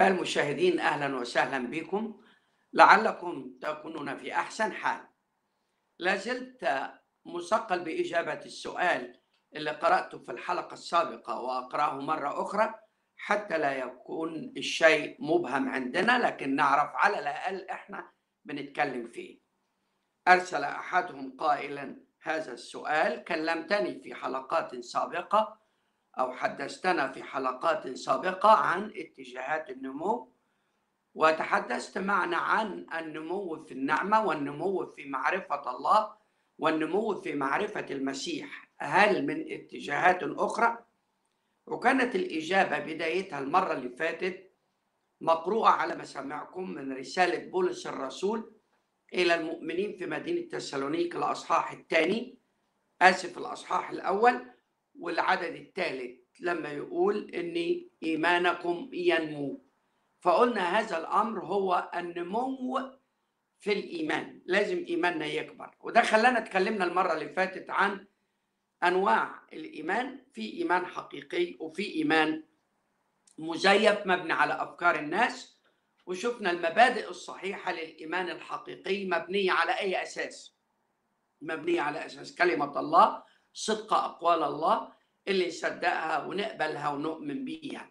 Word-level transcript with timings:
أحباء 0.00 0.16
المشاهدين 0.16 0.80
أهلا 0.80 1.16
وسهلا 1.16 1.70
بكم. 1.70 2.20
لعلكم 2.72 3.52
تكونون 3.62 4.16
في 4.16 4.34
أحسن 4.34 4.72
حال. 4.72 5.08
لا 5.98 6.16
زلت 6.16 6.90
مثقل 7.26 7.84
بإجابة 7.84 8.40
السؤال 8.44 9.20
اللي 9.56 9.70
قرأته 9.70 10.18
في 10.18 10.32
الحلقة 10.32 10.74
السابقة 10.74 11.40
وأقرأه 11.40 12.00
مرة 12.00 12.42
أخرى 12.42 12.74
حتى 13.16 13.58
لا 13.58 13.72
يكون 13.72 14.52
الشيء 14.56 15.16
مبهم 15.18 15.68
عندنا 15.68 16.26
لكن 16.26 16.56
نعرف 16.56 16.90
على 16.94 17.18
الأقل 17.18 17.68
إحنا 17.70 18.10
بنتكلم 18.44 19.10
فيه. 19.10 19.40
أرسل 20.28 20.64
أحدهم 20.64 21.36
قائلا 21.36 22.02
هذا 22.22 22.52
السؤال 22.52 23.24
كلمتني 23.24 24.00
في 24.02 24.14
حلقات 24.14 24.84
سابقة 24.84 25.59
أو 26.20 26.32
حدثتنا 26.32 27.12
في 27.12 27.22
حلقات 27.22 27.96
سابقة 27.96 28.50
عن 28.50 28.92
اتجاهات 28.96 29.70
النمو 29.70 30.32
وتحدثت 31.14 31.98
معنا 31.98 32.36
عن 32.36 32.86
النمو 32.98 33.64
في 33.64 33.72
النعمة 33.72 34.26
والنمو 34.26 34.86
في 34.86 35.04
معرفة 35.04 35.76
الله 35.76 36.16
والنمو 36.58 37.20
في 37.20 37.34
معرفة 37.34 37.86
المسيح. 37.90 38.70
هل 38.78 39.26
من 39.26 39.52
اتجاهات 39.52 40.22
أخرى؟ 40.22 40.78
وكانت 41.66 42.14
الإجابة 42.14 42.78
بدايتها 42.78 43.38
المرة 43.38 43.72
اللي 43.72 43.88
فاتت 43.88 44.52
مقروءة 45.20 45.68
على 45.68 45.96
مسامعكم 45.96 46.70
من 46.70 46.92
رسالة 46.92 47.50
بولس 47.50 47.86
الرسول 47.86 48.52
إلى 49.14 49.34
المؤمنين 49.34 49.96
في 49.96 50.06
مدينة 50.06 50.48
تسالونيك 50.48 51.16
الأصحاح 51.16 51.72
الثاني. 51.72 52.38
آسف 53.02 53.38
الأصحاح 53.38 53.90
الأول. 53.90 54.59
والعدد 55.00 55.54
الثالث 55.54 56.20
لما 56.40 56.68
يقول 56.72 57.30
ان 57.34 57.80
إيمانكم 58.02 58.90
ينمو. 58.92 59.64
فقلنا 60.20 60.78
هذا 60.78 60.98
الأمر 60.98 61.44
هو 61.44 61.90
النمو 61.94 62.90
في 63.60 63.72
الإيمان 63.72 64.42
لازم 64.46 64.84
إيماننا 64.88 65.26
يكبر. 65.26 65.70
وده 65.80 66.02
خلانا 66.02 66.38
اتكلمنا 66.38 66.84
المرة 66.84 67.12
اللي 67.12 67.28
فاتت 67.28 67.70
عن 67.70 68.06
أنواع 68.84 69.42
الإيمان. 69.52 70.24
في 70.32 70.52
إيمان 70.52 70.86
حقيقي 70.86 71.56
وفي 71.60 71.94
إيمان 71.94 72.42
مزيف 73.38 74.06
مبني 74.06 74.32
على 74.32 74.62
أفكار 74.62 74.98
الناس. 74.98 75.60
وشفنا 76.06 76.50
المبادئ 76.50 77.10
الصحيحة 77.10 77.72
للإيمان 77.72 78.30
الحقيقي 78.30 79.06
مبنية 79.06 79.52
على 79.52 79.78
أي 79.78 80.02
أساس؟ 80.02 80.56
مبنية 81.42 81.80
على 81.80 82.06
أساس 82.06 82.34
كلمة 82.34 82.80
الله 82.80 83.29
صدق 83.52 83.94
أقوال 83.94 84.42
الله 84.42 84.92
اللي 85.28 85.48
نصدقها 85.48 86.24
ونقبلها 86.26 86.88
ونؤمن 86.88 87.44
بيها. 87.44 87.90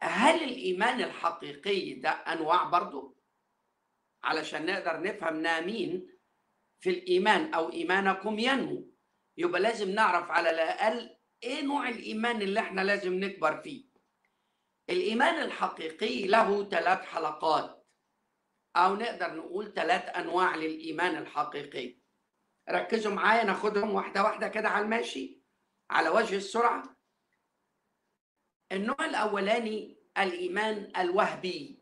هل 0.00 0.42
الإيمان 0.42 1.00
الحقيقي 1.00 1.92
ده 1.94 2.10
أنواع 2.10 2.64
برضو؟ 2.64 3.16
علشان 4.24 4.66
نقدر 4.66 5.02
نفهم 5.02 5.36
نامين 5.40 6.08
في 6.80 6.90
الإيمان 6.90 7.54
أو 7.54 7.72
إيمانكم 7.72 8.38
ينمو. 8.38 8.88
يبقى 9.36 9.60
لازم 9.60 9.90
نعرف 9.90 10.30
على 10.30 10.50
الأقل 10.50 11.16
إيه 11.42 11.62
نوع 11.62 11.88
الإيمان 11.88 12.42
اللي 12.42 12.60
إحنا 12.60 12.80
لازم 12.80 13.14
نكبر 13.14 13.60
فيه. 13.62 13.84
الإيمان 14.90 15.42
الحقيقي 15.42 16.26
له 16.26 16.64
ثلاث 16.68 17.00
حلقات 17.00 17.86
أو 18.76 18.94
نقدر 18.96 19.34
نقول 19.34 19.72
ثلاث 19.74 20.16
أنواع 20.16 20.56
للإيمان 20.56 21.16
الحقيقي. 21.16 22.01
ركزوا 22.70 23.12
معايا 23.12 23.44
ناخدهم 23.44 23.94
واحدة 23.94 24.22
واحدة 24.22 24.48
كده 24.48 24.68
على 24.68 24.84
الماشي 24.84 25.42
على 25.90 26.08
وجه 26.08 26.36
السرعة. 26.36 26.96
النوع 28.72 29.04
الأولاني 29.04 29.96
الإيمان 30.18 30.92
الوهبي. 30.96 31.78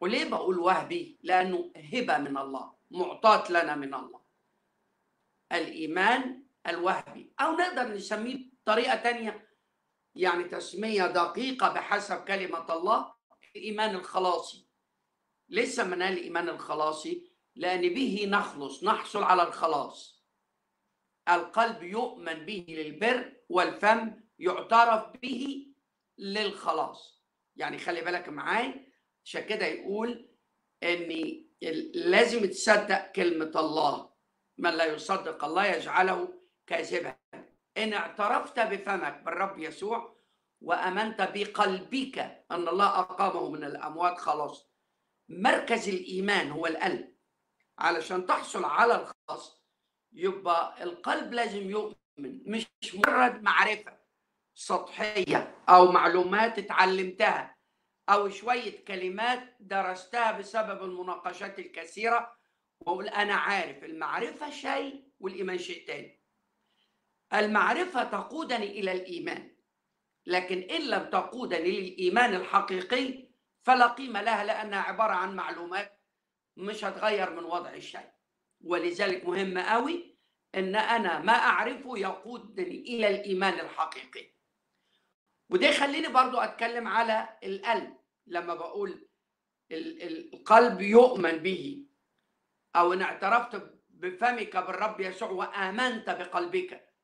وليه 0.00 0.30
بقول 0.30 0.58
وهبي؟ 0.58 1.18
لأنه 1.22 1.72
هبة 1.76 2.18
من 2.18 2.36
الله 2.38 2.74
معطاة 2.90 3.52
لنا 3.52 3.74
من 3.74 3.94
الله. 3.94 4.20
الإيمان 5.52 6.42
الوهبي 6.66 7.32
أو 7.40 7.52
نقدر 7.52 7.94
نسميه 7.94 8.50
بطريقة 8.62 8.96
تانية 8.96 9.48
يعني 10.14 10.44
تسمية 10.44 11.06
دقيقة 11.06 11.72
بحسب 11.72 12.24
كلمة 12.24 12.74
الله 12.74 13.14
الإيمان 13.56 13.94
الخلاصي. 13.94 14.66
لسه 15.48 15.84
من 15.84 16.02
الإيمان 16.02 16.48
الخلاصي؟ 16.48 17.33
لأن 17.56 17.80
به 17.94 18.26
نخلص 18.28 18.84
نحصل 18.84 19.22
على 19.22 19.42
الخلاص. 19.42 20.24
القلب 21.28 21.82
يؤمن 21.82 22.34
به 22.46 22.64
للبر 22.68 23.36
والفم 23.48 24.20
يعترف 24.38 25.16
به 25.22 25.66
للخلاص. 26.18 27.24
يعني 27.56 27.78
خلي 27.78 28.00
بالك 28.00 28.28
معاي 28.28 28.92
عشان 29.24 29.40
كده 29.40 29.66
يقول 29.66 30.28
إن 30.82 31.44
لازم 31.94 32.46
تصدق 32.46 33.12
كلمة 33.12 33.52
الله. 33.56 34.14
من 34.58 34.70
لا 34.70 34.84
يصدق 34.84 35.44
الله 35.44 35.66
يجعله 35.66 36.42
كاذبا. 36.66 37.16
إن 37.76 37.92
اعترفت 37.92 38.60
بفمك 38.60 39.22
بالرب 39.24 39.58
يسوع 39.58 40.16
وأمنت 40.60 41.28
بقلبك 41.34 42.18
أن 42.50 42.68
الله 42.68 42.98
أقامه 43.00 43.50
من 43.50 43.64
الأموات 43.64 44.18
خلاص. 44.18 44.70
مركز 45.28 45.88
الإيمان 45.88 46.50
هو 46.50 46.66
القلب. 46.66 47.13
علشان 47.78 48.26
تحصل 48.26 48.64
على 48.64 48.94
الخلاص 48.94 49.62
يبقى 50.12 50.82
القلب 50.82 51.32
لازم 51.32 51.70
يؤمن 51.70 51.94
مش 52.46 52.66
مجرد 52.94 53.42
معرفة 53.42 53.98
سطحية 54.54 55.54
أو 55.68 55.92
معلومات 55.92 56.58
اتعلمتها 56.58 57.56
أو 58.08 58.28
شوية 58.30 58.84
كلمات 58.84 59.56
درستها 59.60 60.32
بسبب 60.32 60.84
المناقشات 60.84 61.58
الكثيرة 61.58 62.36
وأقول 62.80 63.08
أنا 63.08 63.34
عارف 63.34 63.84
المعرفة 63.84 64.50
شيء 64.50 65.04
والإيمان 65.20 65.58
شيء 65.58 65.86
تاني. 65.86 66.20
المعرفة 67.34 68.04
تقودني 68.04 68.66
إلى 68.80 68.92
الإيمان 68.92 69.56
لكن 70.26 70.58
إن 70.58 70.80
لم 70.88 71.10
تقودني 71.10 71.80
للإيمان 71.80 72.34
الحقيقي 72.34 73.28
فلا 73.62 73.86
قيمة 73.86 74.22
لها 74.22 74.44
لأنها 74.44 74.80
عبارة 74.80 75.12
عن 75.12 75.36
معلومات 75.36 75.93
مش 76.56 76.84
هتغير 76.84 77.30
من 77.30 77.44
وضع 77.44 77.74
الشيء. 77.74 78.10
ولذلك 78.60 79.24
مهم 79.26 79.58
قوي 79.58 80.18
إن 80.54 80.76
أنا 80.76 81.18
ما 81.18 81.32
أعرفه 81.32 81.98
يقودني 81.98 82.80
إلى 82.80 83.08
الإيمان 83.08 83.60
الحقيقي. 83.60 84.34
وده 85.50 85.66
يخليني 85.66 86.08
برضو 86.08 86.38
أتكلم 86.38 86.88
على 86.88 87.38
القلب. 87.44 87.96
لما 88.26 88.54
بقول 88.54 89.08
القلب 89.72 90.80
يؤمن 90.80 91.38
به. 91.38 91.86
أو 92.76 92.92
إن 92.92 93.02
اعترفت 93.02 93.80
بفمك 93.88 94.56
بالرب 94.56 95.00
يسوع 95.00 95.30
وآمنت 95.30 96.10
بقلبك. 96.10 96.94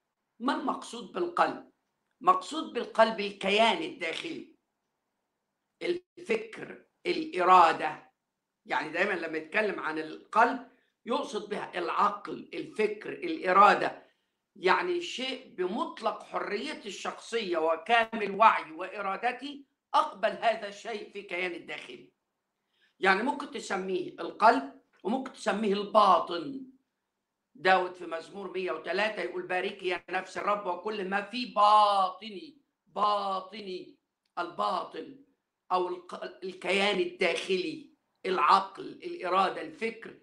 ما 0.41 0.55
المقصود 0.57 1.13
بالقلب؟ 1.13 1.71
مقصود 2.21 2.73
بالقلب 2.73 3.21
الكيان 3.21 3.83
الداخلي. 3.83 4.57
الفكر 5.83 6.85
الإرادة 7.07 8.10
يعني 8.71 8.89
دايما 8.89 9.13
لما 9.13 9.39
يتكلم 9.39 9.81
عن 9.81 9.99
القلب 9.99 10.69
يقصد 11.07 11.49
بها 11.49 11.79
العقل 11.79 12.49
الفكر 12.55 13.13
الإرادة. 13.13 14.07
يعني 14.57 15.01
شيء 15.01 15.55
بمطلق 15.55 16.23
حريتي 16.23 16.89
الشخصية 16.89 17.59
وكامل 17.59 18.31
وعي 18.31 18.73
وإرادتي 18.73 19.65
أقبل 19.95 20.29
هذا 20.31 20.69
الشيء 20.69 21.11
في 21.13 21.23
كياني 21.23 21.57
الداخلي. 21.57 22.13
يعني 23.01 23.23
ممكن 23.23 23.51
تسميه 23.51 24.09
القلب 24.09 24.81
وممكن 25.03 25.33
تسميه 25.33 25.73
الباطن. 25.73 26.67
داود 27.55 27.95
في 27.95 28.07
مزمور 28.07 28.53
103 28.53 29.23
يقول 29.23 29.47
باركي 29.47 29.89
يا 29.89 30.05
نفس 30.11 30.39
الرب 30.39 30.67
وكل 30.67 31.09
ما 31.09 31.23
في 31.23 31.47
باطني 31.47 32.59
باطني 32.87 33.97
الباطن 34.39 35.17
أو 35.73 36.09
الكيان 36.43 37.01
الداخلي. 37.01 37.90
العقل 38.27 38.85
الإرادة 38.85 39.63
الفكر 39.63 40.15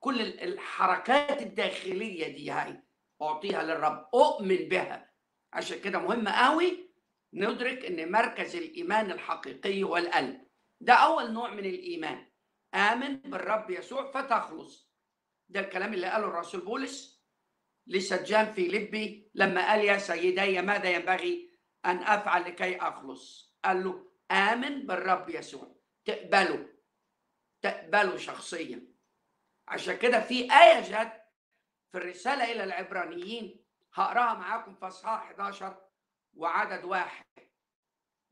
كل 0.00 0.20
الحركات 0.20 1.42
الداخلية 1.42 2.28
دي 2.36 2.50
هاي 2.50 2.82
أعطيها 3.22 3.62
للرب. 3.62 4.08
أؤمن 4.14 4.56
بها. 4.56 5.10
عشان 5.52 5.80
كده 5.80 5.98
مهم 5.98 6.28
قوي 6.28 6.90
ندرك 7.34 7.84
إن 7.84 8.12
مركز 8.12 8.56
الإيمان 8.56 9.10
الحقيقي 9.10 9.82
هو 9.82 9.96
القلب. 9.96 10.40
ده 10.80 10.94
أول 10.94 11.32
نوع 11.32 11.50
من 11.50 11.64
الإيمان. 11.64 12.26
آمن 12.74 13.16
بالرب 13.16 13.70
يسوع 13.70 14.10
فتخلص. 14.10 14.92
ده 15.48 15.60
الكلام 15.60 15.94
اللي 15.94 16.06
قاله 16.06 16.26
الرسول 16.26 16.60
بولس 16.60 17.24
لسجان 17.86 18.52
في 18.52 18.68
لبي 18.68 19.30
لما 19.34 19.68
قال 19.70 19.84
يا 19.84 19.98
سيدي 19.98 20.62
ماذا 20.62 20.90
ينبغي 20.90 21.50
أن 21.86 21.96
أفعل 21.96 22.42
لكي 22.44 22.76
أخلص؟ 22.76 23.54
قال 23.64 23.84
له 23.84 24.10
آمن 24.30 24.86
بالرب 24.86 25.28
يسوع. 25.30 25.76
تقبله. 26.04 26.77
تقبله 27.62 28.16
شخصيا. 28.16 28.86
عشان 29.68 29.96
كده 29.96 30.20
في 30.20 30.52
آية 30.52 30.80
جت 30.80 31.22
في 31.92 31.98
الرسالة 31.98 32.52
إلى 32.52 32.64
العبرانيين 32.64 33.64
هقراها 33.94 34.34
معاكم 34.34 34.74
في 34.74 34.86
أصحاح 34.86 35.22
11 35.22 35.88
وعدد 36.34 36.84
واحد. 36.84 37.24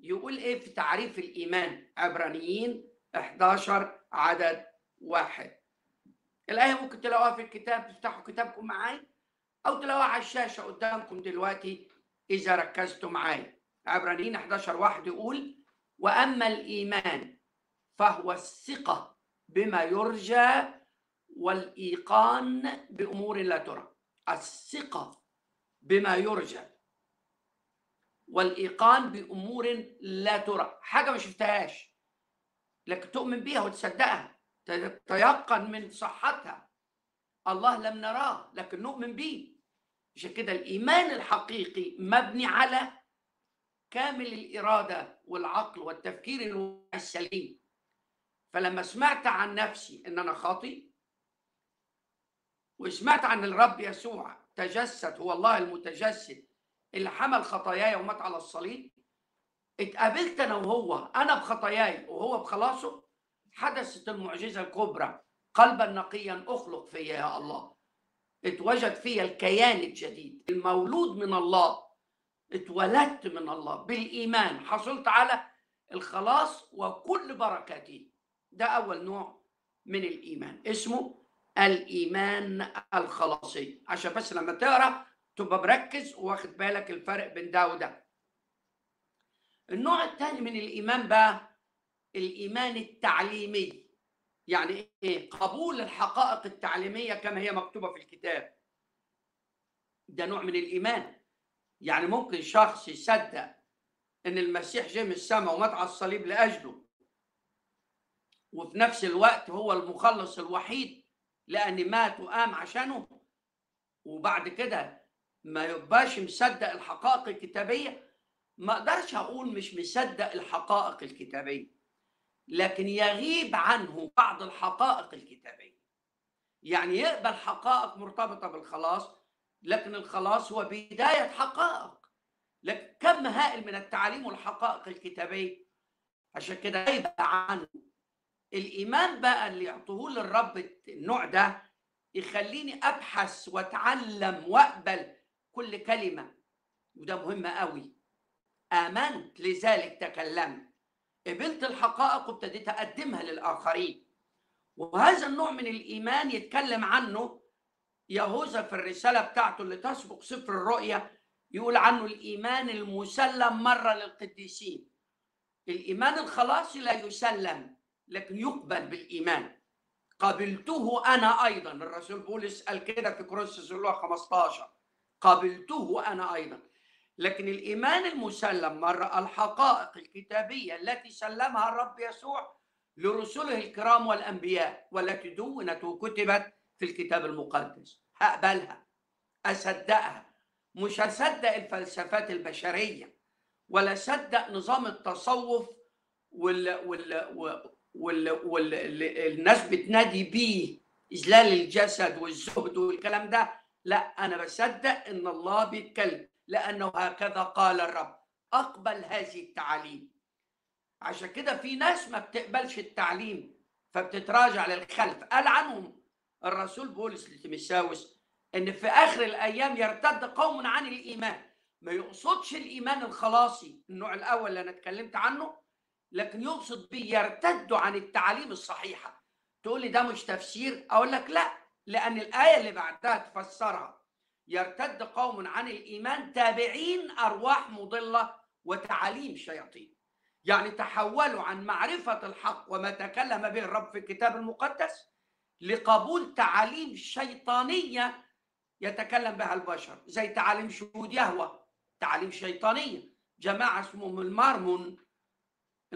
يقول 0.00 0.36
إيه 0.38 0.58
في 0.60 0.70
تعريف 0.70 1.18
الإيمان؟ 1.18 1.92
عبرانيين 1.96 2.88
11 3.14 4.00
عدد 4.12 4.66
واحد. 4.98 5.56
الآية 6.48 6.74
ممكن 6.74 7.00
تلاقوها 7.00 7.36
في 7.36 7.42
الكتاب 7.42 7.88
تفتحوا 7.88 8.22
كتابكم 8.22 8.66
معاي 8.66 9.06
أو 9.66 9.80
تلاقوها 9.80 10.04
على 10.04 10.22
الشاشة 10.22 10.62
قدامكم 10.62 11.22
دلوقتي 11.22 11.88
إذا 12.30 12.56
ركزتوا 12.56 13.10
معايا. 13.10 13.58
عبرانيين 13.86 14.34
11 14.34 14.76
واحد 14.76 15.06
يقول 15.06 15.62
وأما 15.98 16.46
الإيمان 16.46 17.38
فهو 17.98 18.32
الثقة 18.32 19.15
بما 19.48 19.82
يرجى 19.82 20.48
والإيقان 21.36 22.86
بأمور 22.90 23.42
لا 23.42 23.58
ترى. 23.58 23.96
الثقة 24.28 25.22
بما 25.80 26.16
يرجى 26.16 26.60
والإيقان 28.28 29.12
بأمور 29.12 29.66
لا 30.00 30.38
ترى. 30.38 30.78
حاجة 30.82 31.10
ما 31.10 31.18
شفتهاش. 31.18 31.96
لكن 32.86 33.10
تؤمن 33.10 33.40
بيها 33.40 33.62
وتصدقها. 33.62 34.38
تتيقن 34.64 35.70
من 35.70 35.90
صحتها. 35.90 36.70
الله 37.48 37.76
لم 37.90 37.96
نراه 37.98 38.52
لكن 38.54 38.82
نؤمن 38.82 39.16
به. 39.16 39.56
عشان 40.16 40.32
كده 40.34 40.52
الإيمان 40.52 41.10
الحقيقي 41.10 41.96
مبني 41.98 42.46
على 42.46 42.92
كامل 43.90 44.26
الإرادة 44.26 45.22
والعقل 45.24 45.80
والتفكير 45.80 46.56
السليم. 46.94 47.60
فلما 48.56 48.82
سمعت 48.82 49.26
عن 49.26 49.54
نفسي 49.54 50.02
إن 50.06 50.18
أنا 50.18 50.34
خاطي 50.34 50.90
وسمعت 52.78 53.24
عن 53.24 53.44
الرب 53.44 53.80
يسوع 53.80 54.36
تجسد 54.54 55.20
هو 55.20 55.32
الله 55.32 55.58
المتجسد 55.58 56.46
اللي 56.94 57.10
حمل 57.10 57.44
خطاياي 57.44 57.96
ومات 57.96 58.20
على 58.20 58.36
الصليب 58.36 58.90
اتقابلت 59.80 60.40
أنا 60.40 60.54
وهو 60.54 60.96
أنا 61.16 61.34
بخطاياي 61.34 62.06
وهو 62.08 62.38
بخلاصه 62.38 63.04
حدثت 63.52 64.08
المعجزة 64.08 64.60
الكبرى 64.60 65.20
قلبا 65.54 65.86
نقيا 65.86 66.44
أخلق 66.48 66.86
فيا 66.86 67.14
يا 67.14 67.36
الله. 67.36 67.74
اتوجد 68.44 68.94
فيا 68.94 69.24
الكيان 69.24 69.80
الجديد. 69.80 70.44
المولود 70.50 71.16
من 71.16 71.34
الله 71.34 71.86
اتولدت 72.52 73.26
من 73.26 73.48
الله. 73.48 73.76
بالإيمان 73.76 74.60
حصلت 74.60 75.08
على 75.08 75.50
الخلاص 75.92 76.68
وكل 76.72 77.36
بركاته. 77.36 78.15
ده 78.52 78.64
أول 78.64 79.04
نوع 79.04 79.42
من 79.86 80.04
الإيمان 80.04 80.62
اسمه 80.66 81.26
الإيمان 81.58 82.72
الخلاصي. 82.94 83.82
عشان 83.88 84.14
بس 84.14 84.32
لما 84.32 84.52
تقرأ 84.52 85.06
تبقى 85.36 85.58
مركز 85.58 86.14
واخد 86.14 86.56
بالك 86.56 86.90
الفرق 86.90 87.34
بين 87.34 87.50
ده 87.50 87.68
وده. 87.68 88.06
النوع 89.70 90.04
الثاني 90.04 90.40
من 90.40 90.56
الإيمان 90.56 91.08
بقى 91.08 91.56
الإيمان 92.16 92.76
التعليمي. 92.76 93.86
يعني 94.48 94.90
إيه؟ 95.02 95.30
قبول 95.30 95.80
الحقائق 95.80 96.46
التعليمية 96.46 97.14
كما 97.14 97.40
هي 97.40 97.52
مكتوبة 97.52 97.92
في 97.92 97.98
الكتاب. 97.98 98.56
ده 100.08 100.26
نوع 100.26 100.42
من 100.42 100.54
الإيمان. 100.56 101.20
يعني 101.80 102.06
ممكن 102.06 102.42
شخص 102.42 102.88
يصدق 102.88 103.54
إن 104.26 104.38
المسيح 104.38 104.86
جه 104.86 105.04
من 105.04 105.12
السماء 105.12 105.54
ومات 105.54 105.70
على 105.70 105.84
الصليب 105.88 106.26
لأجله. 106.26 106.85
وفي 108.56 108.78
نفس 108.78 109.04
الوقت 109.04 109.50
هو 109.50 109.72
المخلص 109.72 110.38
الوحيد 110.38 111.04
لأن 111.46 111.90
مات 111.90 112.20
وقام 112.20 112.54
عشانه. 112.54 113.20
وبعد 114.04 114.48
كده 114.48 115.06
ما 115.44 115.64
يبقاش 115.64 116.18
مصدق 116.18 116.70
الحقائق 116.70 117.28
الكتابية. 117.28 118.14
ما 118.58 118.72
أقدرش 118.72 119.14
أقول 119.14 119.52
مش 119.54 119.74
مصدق 119.74 120.32
الحقائق 120.32 121.02
الكتابية 121.02 121.76
لكن 122.48 122.88
يغيب 122.88 123.56
عنه 123.56 124.12
بعض 124.16 124.42
الحقائق 124.42 125.14
الكتابية. 125.14 125.80
يعني 126.62 126.94
يقبل 126.94 127.34
حقائق 127.34 127.96
مرتبطة 127.96 128.48
بالخلاص 128.48 129.10
لكن 129.62 129.94
الخلاص 129.94 130.52
هو 130.52 130.64
بداية 130.64 131.28
حقائق. 131.28 132.06
لكن 132.62 132.96
كم 133.00 133.26
هائل 133.26 133.66
من 133.66 133.74
التعاليم 133.74 134.26
والحقائق 134.26 134.88
الكتابية. 134.88 135.66
عشان 136.34 136.56
كده 136.56 136.84
غيب 136.84 137.06
عنه. 137.18 137.85
الإيمان 138.54 139.20
بقى 139.20 139.48
اللي 139.48 139.64
يعطوه 139.64 140.10
للرب 140.10 140.70
النوع 140.88 141.24
ده 141.24 141.62
يخليني 142.14 142.74
أبحث 142.82 143.48
وأتعلم 143.48 144.44
وأقبل 144.48 145.16
كل 145.52 145.76
كلمة. 145.78 146.34
وده 146.96 147.16
مهم 147.16 147.46
قوي. 147.46 147.92
آمنت 148.72 149.40
لذلك 149.40 149.98
تكلمت. 150.00 150.66
قبلت 151.26 151.64
الحقائق 151.64 152.28
وابتديت 152.28 152.68
أقدمها 152.68 153.22
للآخرين. 153.22 154.06
وهذا 154.76 155.26
النوع 155.26 155.50
من 155.50 155.66
الإيمان 155.66 156.30
يتكلم 156.30 156.84
عنه 156.84 157.42
يهوذا 158.08 158.62
في 158.62 158.72
الرسالة 158.72 159.20
بتاعته 159.20 159.62
اللي 159.62 159.76
تسبق 159.76 160.22
سفر 160.22 160.52
الرؤيا. 160.52 161.18
يقول 161.50 161.76
عنه 161.76 162.04
الإيمان 162.06 162.70
المسلم 162.70 163.62
مرة 163.62 163.94
للقديسين. 163.94 164.90
الإيمان 165.68 166.18
الخلاصي 166.18 166.80
لا 166.80 166.92
يسلم. 167.04 167.75
لكن 168.08 168.36
يقبل 168.38 168.86
بالإيمان. 168.86 169.56
قبلته 170.18 171.14
أنا 171.14 171.46
أيضا 171.46 171.72
الرسول 171.72 172.20
بولس 172.20 172.62
قال 172.62 172.84
كده 172.84 173.10
في 173.14 173.22
كورنثوس 173.24 173.72
الاولى 173.72 173.92
15 173.92 174.70
قبلته 175.20 176.06
أنا 176.06 176.34
أيضا. 176.34 176.60
لكن 177.18 177.48
الإيمان 177.48 178.06
المسلم 178.06 178.80
مره 178.80 179.18
الحقائق 179.18 179.96
الكتابية 179.96 180.76
التي 180.76 181.10
سلمها 181.10 181.68
الرب 181.68 182.00
يسوع 182.00 182.56
لرسله 182.96 183.58
الكرام 183.58 184.06
والأنبياء 184.06 184.88
والتي 184.92 185.30
دونت 185.30 185.84
وكتبت 185.84 186.54
في 186.78 186.84
الكتاب 186.84 187.24
المقدس. 187.24 188.00
هقبلها 188.16 188.86
أصدقها. 189.46 190.34
مش 190.74 191.00
هصدق 191.00 191.54
الفلسفات 191.54 192.30
البشرية 192.30 193.16
ولا 193.68 193.92
أصدق 193.92 194.50
نظام 194.50 194.86
التصوف 194.86 195.70
وال 196.30 196.86
وال 196.86 197.75
والناس 197.98 199.68
بتنادي 199.68 200.24
بيه 200.24 200.80
إذلال 201.12 201.52
الجسد 201.60 202.22
والزهد 202.22 202.76
والكلام 202.76 203.30
ده. 203.30 203.60
لا 203.84 203.96
أنا 203.96 204.44
بصدق 204.44 205.06
إن 205.06 205.26
الله 205.26 205.64
بيتكلم 205.64 206.28
لأنه 206.48 206.88
هكذا 206.94 207.42
قال 207.42 207.80
الرب. 207.80 208.18
أقبل 208.52 209.04
هذه 209.04 209.40
التعاليم. 209.42 210.16
عشان 211.02 211.28
كده 211.28 211.56
في 211.56 211.76
ناس 211.76 212.08
ما 212.08 212.18
بتقبلش 212.18 212.78
التعليم 212.78 213.54
فبتتراجع 213.94 214.66
للخلف. 214.66 215.24
قال 215.24 215.46
عنهم 215.46 216.02
الرسول 216.44 216.88
بولس 216.88 217.30
لتيمساوس 217.30 218.20
إن 218.54 218.72
في 218.72 218.86
آخر 218.86 219.22
الأيام 219.22 219.76
يرتد 219.76 220.24
قوم 220.24 220.66
عن 220.66 220.86
الإيمان. 220.86 221.42
ما 221.82 221.92
يقصدش 221.92 222.54
الإيمان 222.54 223.02
الخلاصي 223.02 223.82
النوع 223.90 224.14
الأول 224.14 224.48
اللي 224.48 224.60
أنا 224.60 224.70
اتكلمت 224.70 225.16
عنه 225.16 225.65
لكن 226.16 226.42
يقصد 226.42 226.88
به 226.88 226.98
يرتدوا 227.04 227.78
عن 227.78 227.94
التعاليم 227.94 228.52
الصحيحة. 228.52 229.24
تقول 229.62 229.80
لي 229.80 229.88
ده 229.88 230.02
مش 230.02 230.24
تفسير؟ 230.24 230.86
أقول 230.90 231.12
لك 231.12 231.30
لا 231.30 231.52
لأن 231.86 232.18
الآية 232.18 232.60
اللي 232.60 232.72
بعدها 232.72 233.18
تفسرها. 233.18 234.02
يرتد 234.48 235.02
قوم 235.02 235.46
عن 235.46 235.68
الإيمان 235.68 236.32
تابعين 236.32 237.10
أرواح 237.18 237.70
مضلة 237.70 238.34
وتعاليم 238.64 239.36
شياطين. 239.36 239.94
يعني 240.44 240.70
تحولوا 240.70 241.42
عن 241.42 241.64
معرفة 241.64 242.26
الحق 242.26 242.64
وما 242.68 242.90
تكلم 242.90 243.48
به 243.48 243.64
الرب 243.64 243.92
في 243.92 243.98
الكتاب 243.98 244.36
المقدس 244.36 245.08
لقبول 245.60 246.34
تعاليم 246.34 246.96
شيطانية 246.96 248.24
يتكلم 248.80 249.32
بها 249.32 249.54
البشر 249.54 249.98
زي 250.06 250.28
تعاليم 250.28 250.70
شهود 250.70 251.12
يهوى 251.12 251.62
تعاليم 252.00 252.30
شيطانية. 252.30 253.16
جماعة 253.38 253.80
اسمهم 253.80 254.20
المارمون 254.20 255.05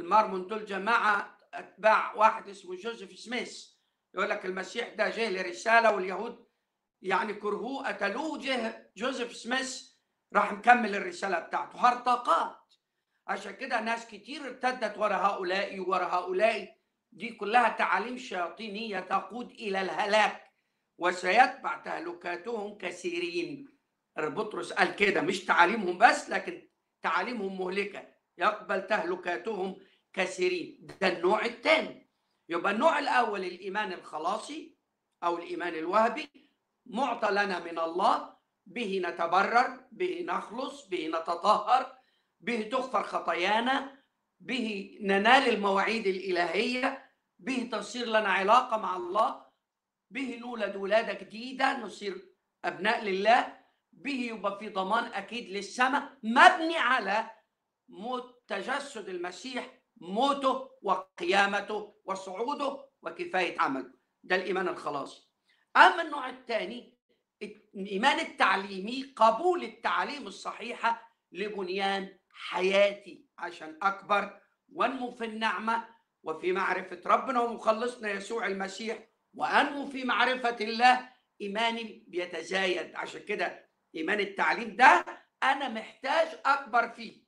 المارمون 0.00 0.46
دول 0.46 0.64
جماعة 0.66 1.38
أتباع 1.54 2.14
واحد 2.14 2.48
اسمه 2.48 2.76
جوزيف 2.76 3.18
سميث. 3.18 3.70
يقول 4.14 4.30
لك 4.30 4.46
المسيح 4.46 4.88
ده 4.88 5.08
جه 5.08 5.30
لرسالة 5.30 5.94
واليهود 5.94 6.46
يعني 7.02 7.34
كرهوه 7.34 7.88
قتلوه 7.88 8.38
جه 8.38 8.90
جوزيف 8.96 9.36
سميث 9.36 9.90
راح 10.34 10.52
مكمل 10.52 10.94
الرسالة 10.94 11.38
بتاعته. 11.38 11.88
هرطقات 11.88 12.74
عشان 13.26 13.52
كده 13.52 13.80
ناس 13.80 14.06
كتير 14.06 14.44
ارتدت 14.46 14.98
ورا 14.98 15.16
هؤلاء 15.16 15.80
ورا 15.80 16.04
هؤلاء. 16.04 16.76
دي 17.12 17.28
كلها 17.28 17.68
تعاليم 17.68 18.18
شياطينية 18.18 19.00
تقود 19.00 19.50
إلى 19.50 19.80
الهلاك. 19.80 20.50
وسيتبع 20.98 21.76
تهلكاتهم 21.76 22.78
كثيرين. 22.78 23.68
بطرس 24.18 24.72
قال 24.72 24.96
كده 24.96 25.20
مش 25.20 25.44
تعاليمهم 25.44 25.98
بس 25.98 26.30
لكن 26.30 26.68
تعاليمهم 27.02 27.60
مهلكة. 27.60 28.08
يقبل 28.38 28.86
تهلكاتهم 28.86 29.76
كثيرين. 30.12 30.86
ده 31.00 31.08
النوع 31.08 31.44
الثاني. 31.44 32.10
يبقى 32.48 32.72
النوع 32.72 32.98
الأول 32.98 33.44
الإيمان 33.44 33.92
الخلاصي 33.92 34.76
أو 35.22 35.38
الإيمان 35.38 35.74
الوهبي. 35.74 36.28
معطى 36.86 37.30
لنا 37.30 37.58
من 37.58 37.78
الله. 37.78 38.40
به 38.66 39.02
نتبرر 39.04 39.88
به 39.92 40.24
نخلص 40.28 40.86
به 40.88 41.08
نتطهر 41.08 41.96
به 42.40 42.62
تغفر 42.62 43.02
خطايانا 43.02 44.02
به 44.40 44.98
ننال 45.02 45.48
المواعيد 45.48 46.06
الإلهية 46.06 47.10
به 47.38 47.68
تصير 47.72 48.06
لنا 48.06 48.28
علاقة 48.28 48.76
مع 48.76 48.96
الله 48.96 49.46
به 50.10 50.38
نولد 50.40 50.76
ولادة 50.76 51.12
جديدة 51.12 51.78
نصير 51.78 52.28
أبناء 52.64 53.04
لله 53.04 53.58
به 53.92 54.20
يبقى 54.32 54.58
في 54.58 54.68
ضمان 54.68 55.04
أكيد 55.04 55.48
للسماء 55.48 56.18
مبني 56.22 56.76
على 56.78 57.30
تجسد 58.46 59.08
المسيح 59.08 59.79
موته 60.00 60.70
وقيامته 60.82 61.94
وصعوده 62.04 62.88
وكفاية 63.02 63.60
عمله. 63.60 63.92
ده 64.22 64.36
الإيمان 64.36 64.68
الخلاصي 64.68 65.30
أما 65.76 66.02
النوع 66.02 66.28
الثاني 66.30 66.98
الإيمان 67.74 68.20
التعليمي 68.20 69.12
قبول 69.16 69.62
التعاليم 69.64 70.26
الصحيحة 70.26 71.10
لبنيان 71.32 72.18
حياتي 72.30 73.26
عشان 73.38 73.78
أكبر 73.82 74.40
وأنمو 74.72 75.10
في 75.10 75.24
النعمة 75.24 75.88
وفي 76.22 76.52
معرفة 76.52 77.00
ربنا 77.06 77.40
ومخلصنا 77.40 78.10
يسوع 78.10 78.46
المسيح 78.46 78.98
وأنمو 79.34 79.86
في 79.86 80.04
معرفة 80.04 80.56
الله. 80.60 81.10
إيماني 81.40 82.04
بيتزايد. 82.08 82.94
عشان 82.94 83.20
كده 83.20 83.70
إيمان 83.94 84.20
التعليم 84.20 84.76
ده 84.76 85.04
أنا 85.42 85.68
محتاج 85.68 86.28
أكبر 86.46 86.88
فيه 86.88 87.24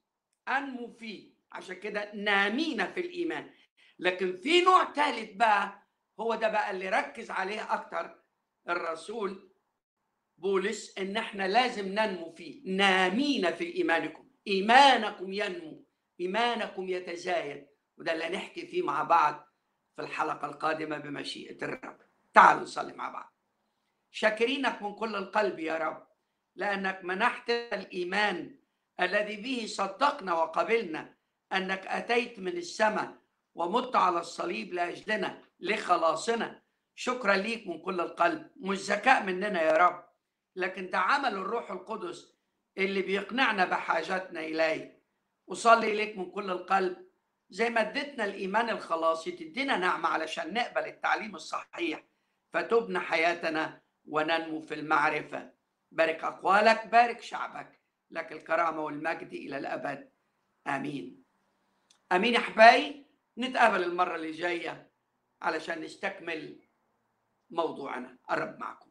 أنمو 0.49 0.89
فيه. 0.93 1.32
عشان 1.53 1.75
كده 1.77 2.13
نامين 2.15 2.87
في 2.93 3.01
الإيمان. 3.01 3.51
لكن 3.99 4.37
في 4.37 4.61
نوع 4.61 4.93
ثالث 4.93 5.31
بقى 5.37 5.83
هو 6.21 6.35
ده 6.35 6.49
بقى 6.49 6.71
اللي 6.71 6.89
ركز 6.89 7.31
عليه 7.31 7.75
أكتر 7.75 8.23
الرسول 8.69 9.53
بولس 10.39 10.99
إن 10.99 11.17
إحنا 11.17 11.49
لازم 11.49 11.89
ننمو 11.89 12.33
فيه. 12.33 12.63
نامين 12.77 13.53
في 13.53 13.75
إيمانكم. 13.75 14.31
إيمانكم 14.47 15.33
ينمو. 15.33 15.87
إيمانكم 16.21 16.89
يتزايد. 16.89 17.67
وده 17.97 18.13
اللي 18.13 18.29
نحكي 18.29 18.67
فيه 18.67 18.83
مع 18.83 19.03
بعض 19.03 19.49
في 19.97 20.03
الحلقة 20.03 20.47
القادمة 20.49 20.99
بمشيئة 20.99 21.65
الرب. 21.65 21.99
تعالوا 22.35 22.63
نصلي 22.63 22.93
مع 22.93 23.09
بعض. 23.09 23.33
شاكرينك 24.11 24.83
من 24.83 24.95
كل 24.95 25.17
القلب 25.17 25.59
يا 25.59 25.79
رب 25.79 26.07
لأنك 26.55 27.05
منحت 27.05 27.51
الإيمان 27.51 28.59
الذي 29.01 29.37
به 29.37 29.67
صدقنا 29.67 30.35
وقبلنا 30.35 31.15
أنك 31.53 31.87
أتيت 31.87 32.39
من 32.39 32.57
السماء 32.57 33.15
ومت 33.55 33.97
على 33.97 34.21
الصليب 34.21 34.75
لأجلنا 34.75 35.43
لخلاصنا. 35.61 36.63
شكرا 36.95 37.37
ليك 37.37 37.67
من 37.67 37.79
كل 37.83 38.01
القلب. 38.01 38.51
مش 38.57 38.79
ذكاء 38.79 39.23
مننا 39.23 39.63
يا 39.63 39.73
رب 39.73 40.05
لكن 40.57 40.91
ده 40.91 40.99
عمل 40.99 41.35
الروح 41.35 41.71
القدس 41.71 42.35
اللي 42.79 43.03
بيقنعنا 43.03 43.65
بحاجاتنا 43.65 44.41
إليه 44.41 45.03
وصلي 45.47 45.95
ليك 45.95 46.19
من 46.19 46.31
كل 46.31 46.51
القلب. 46.51 47.07
زي 47.51 47.71
ما 47.71 47.81
اديتنا 47.81 48.25
الإيمان 48.25 48.71
الخلاصي 48.71 49.33
تدينا 49.33 49.77
نعمة 49.77 50.09
علشان 50.09 50.55
نقبل 50.55 50.87
التعليم 50.87 51.35
الصحيح 51.35 52.05
فتبنى 52.53 52.99
حياتنا 52.99 53.81
وننمو 54.05 54.61
في 54.61 54.75
المعرفة. 54.75 55.53
بارك 55.91 56.25
أقوالك 56.25 56.87
بارك 56.87 57.23
شعبك. 57.23 57.81
لك 58.11 58.33
الكرامة 58.33 58.81
والمجد 58.85 59.33
إلى 59.33 59.59
الأبد. 59.59 60.13
آمين. 60.67 61.25
آمين 62.13 62.35
يا 62.35 62.39
أحبائي 62.39 63.07
نتقابل 63.39 63.83
المرة 63.83 64.17
اللي 64.17 64.31
جاية 64.31 64.91
علشان 65.43 65.81
نستكمل 65.81 66.61
موضوعنا. 67.51 68.19
الرب 68.31 68.59
معكم. 68.59 68.91